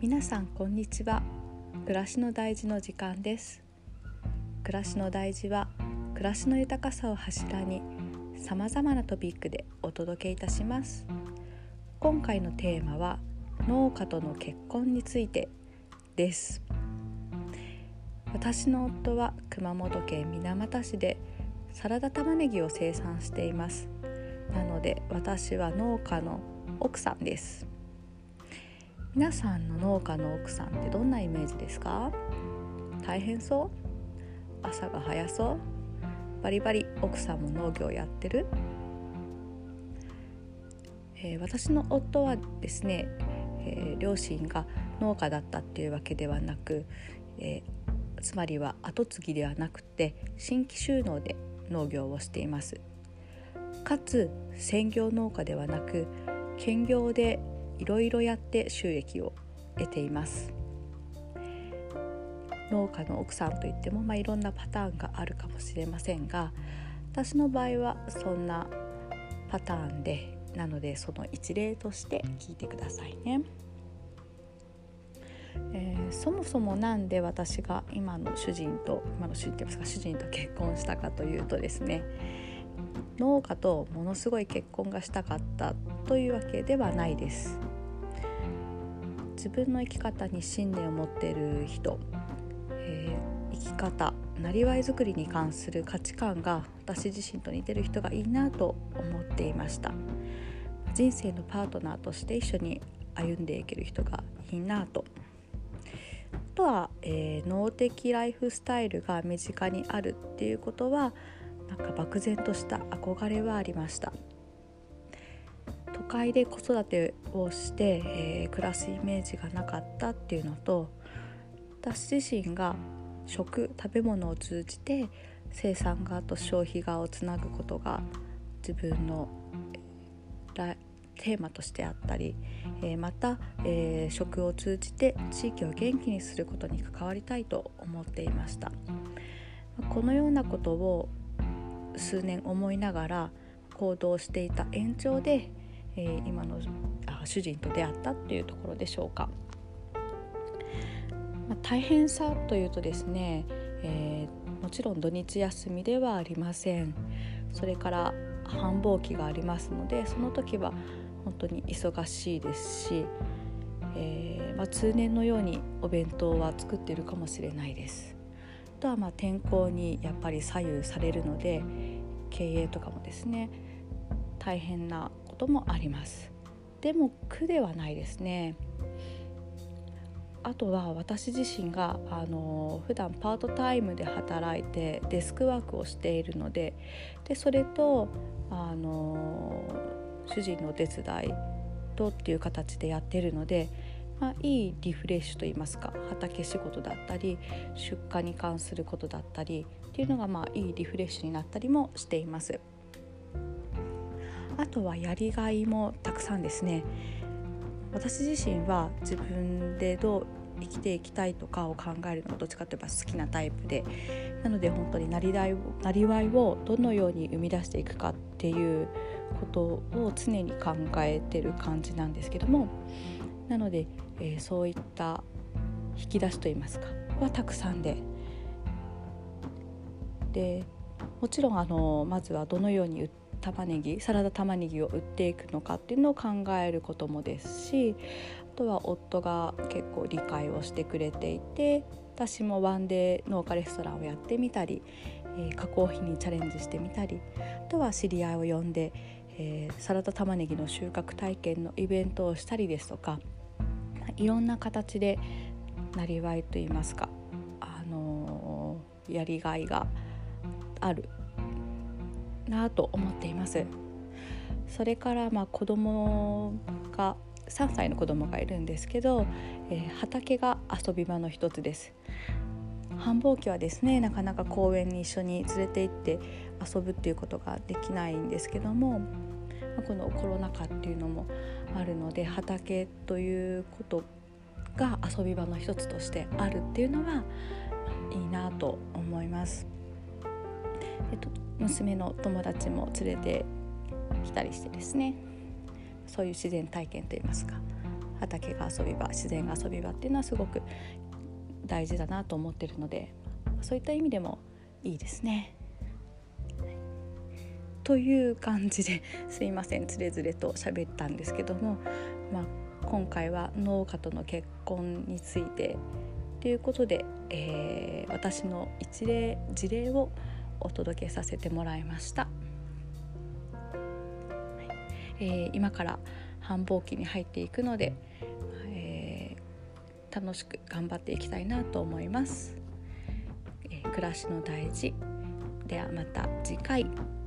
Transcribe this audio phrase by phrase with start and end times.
[0.00, 1.22] 皆さんこんにちは。
[1.84, 3.62] 暮らしの大事の時間です。
[4.64, 5.68] 暮らしの大事は
[6.14, 7.82] 暮らしの豊かさを柱に
[8.34, 11.04] さまざまなトピックでお届けいたします。
[11.98, 13.18] 今回のテーマは
[13.68, 15.50] 農家との結婚について
[16.16, 16.62] です。
[18.32, 21.18] 私の夫は熊本県水俣市で
[21.74, 23.86] サラダ玉ねぎを生産しています。
[24.54, 26.40] なので私は農家の
[26.80, 27.69] 奥さんです。
[29.16, 32.12] 皆さんの農家の奥さんってどんなイメージですか？
[33.04, 33.70] 大変そう？
[34.62, 35.58] 朝が早そう？
[36.44, 38.46] バリバリ奥さんも農業やってる、
[41.16, 43.08] えー、私の夫はですね、
[43.58, 44.64] えー、両親が
[45.00, 46.86] 農家だったっていうわけではなく、
[47.40, 51.34] えー、つまりは後継ぎではなくて新規収納で
[51.68, 52.80] 農業をしています。
[53.82, 56.06] かつ専業農家ではなく
[56.58, 57.40] 兼業で
[57.80, 59.32] いろいろやって収益を
[59.76, 60.52] 得ています
[62.70, 66.52] 農家の奥さんといっても、まあ、いろんなパターンがあるかもしれませんが
[67.12, 68.68] 私の場合はそんな
[69.50, 73.40] パターンでなのでその一例として聞いてくださいね。
[75.72, 82.02] えー、そもそも何で私が今の主人と今の主人といいますか主人と結婚したかというとですね
[83.18, 85.74] 農家とものすごい結婚がしたかった
[86.06, 87.58] というわけではないです。
[89.40, 91.98] 自分の生き方に信念を持っている人、
[92.72, 99.94] えー、生き方なりわい作りに関する価値観が私自身と似てる人がいいなと思っていました。
[100.92, 102.82] 人生のパートナーとして一緒に
[103.14, 105.06] 歩んでいける人がいいなと。
[106.34, 111.14] あとは、えー、脳的ライフスタイルが身近にあるっていうことは
[111.66, 114.12] なんか漠然とした憧れはありました。
[116.00, 120.90] 都会で子育てをして、えー、暮らすイメージがなかったっていうのと
[121.82, 122.74] 私自身が
[123.26, 125.10] 食食べ物を通じて
[125.52, 128.00] 生産側と消費側をつなぐことが
[128.62, 129.28] 自分の
[130.54, 132.34] テーマとしてあったり、
[132.82, 138.72] えー、また、えー、食を通じて地域を元気にすることに関わりたいと思っていました。
[139.90, 141.08] このようなことを
[141.96, 143.30] 数年思いながら
[143.74, 145.50] 行動していた延長で
[145.96, 146.58] えー、今の
[147.06, 149.28] あ主人と出会ったっていうところでしょうか。
[151.50, 153.44] まあ、大変さというとですね、
[153.82, 156.94] えー、もちろん土日休みではありません
[157.52, 158.14] それから
[158.44, 160.72] 繁忙期がありますのでその時は
[161.24, 163.04] 本当に忙しいですし、
[163.96, 168.16] えー、まあ、通年のようにお弁当は作っているかもしれないです。
[168.78, 171.62] あとはまあ天候にやっぱり左右されるので
[172.30, 173.50] 経営とかもですね
[174.38, 176.30] 大変なこともあります
[176.82, 178.56] でも苦ではないですね
[180.42, 186.74] あとは私自身があの普段パートタイムで働いてデスクワークをしているので
[187.24, 188.08] でそれと
[188.50, 189.62] あの
[190.26, 191.34] 主人のお手伝い
[191.96, 193.68] とっていう形でやってるので、
[194.18, 197.38] まあ、いいリフレッシュといいますか畑仕事だったり
[197.74, 202.60] 出荷に関することだったりっていうのがまあいいリフレッシュになったりもしています。
[204.60, 206.84] あとはやりがいもたくさんですね。
[207.92, 210.26] 私自身は自分でどう
[210.60, 213.82] 生きていきたいとかを考えるのがどっちかといえば好きなタイプで
[214.44, 215.48] なので本当になりな
[215.90, 218.86] りわいをどのように生み出していくかっていう
[219.40, 222.68] ことを常に考えてる感じなんですけども
[223.48, 223.86] なので、
[224.20, 225.24] えー、そういった
[225.96, 226.86] 引き出しといいますか
[227.20, 227.96] はたくさんで
[230.32, 230.64] で
[231.20, 233.10] もちろんあのまずはどのように売っ
[233.40, 237.94] 玉ねぎサラダ玉ねぎを売っていくのかっていうのを考えることもですし
[238.54, 241.84] あとは夫が結構理解をしてくれていて
[242.14, 244.82] 私もワンデー農家レストランをやってみたり、
[245.38, 248.92] えー、加工品にチャレンジしてみたりあとは知り合いを呼んで、
[249.38, 253.18] えー、サラダ玉ねぎの収穫体験のイベントをしたりですとか
[254.16, 255.18] いろんな形で
[255.96, 257.08] なりわいといいますか、
[257.60, 259.86] あのー、やりがいが
[260.80, 261.08] ある
[262.50, 263.64] なと思っています
[264.68, 266.52] それからまあ子供
[266.96, 267.16] が
[267.48, 269.26] 3歳の子供がいるんですけど、
[269.70, 271.92] えー、畑が遊び場の一つです
[272.98, 276.18] 繁忙期はですねなかなか公園に一緒に連れて行って
[276.74, 279.00] 遊ぶっていうことができないんですけども
[279.86, 281.26] このコロナ禍っていうのも
[281.74, 284.04] あるので畑ということ
[284.76, 287.24] が遊び場の一つとしてあるっていうのは
[288.12, 289.79] いいなと思います。
[291.10, 291.28] えっと、
[291.58, 293.44] 娘の友達も連れて
[294.24, 295.14] きたりしてですね。
[296.06, 297.54] そういう自然体験といいますか。
[298.20, 300.60] 畑が遊び場自然が遊び場っていうのはすごく
[301.66, 303.12] 大事だなと思ってるので
[303.62, 304.38] そういった意味でも
[304.84, 305.54] いいですね。
[307.82, 309.86] という感じで すいません。
[309.86, 311.76] つれづれと喋ったんですけども、
[312.32, 315.76] まあ、今回は農家との結婚について
[316.40, 320.10] ということで、えー、私の一例事例を
[320.60, 322.28] お届けさせてもらいました。
[325.18, 325.98] えー、今から
[326.40, 327.92] 繁忙期に入っていくので、
[328.68, 332.56] えー、楽しく頑張っていきたいなと思います。
[333.64, 334.94] えー、暮らしの大事
[335.66, 337.19] ではまた次回。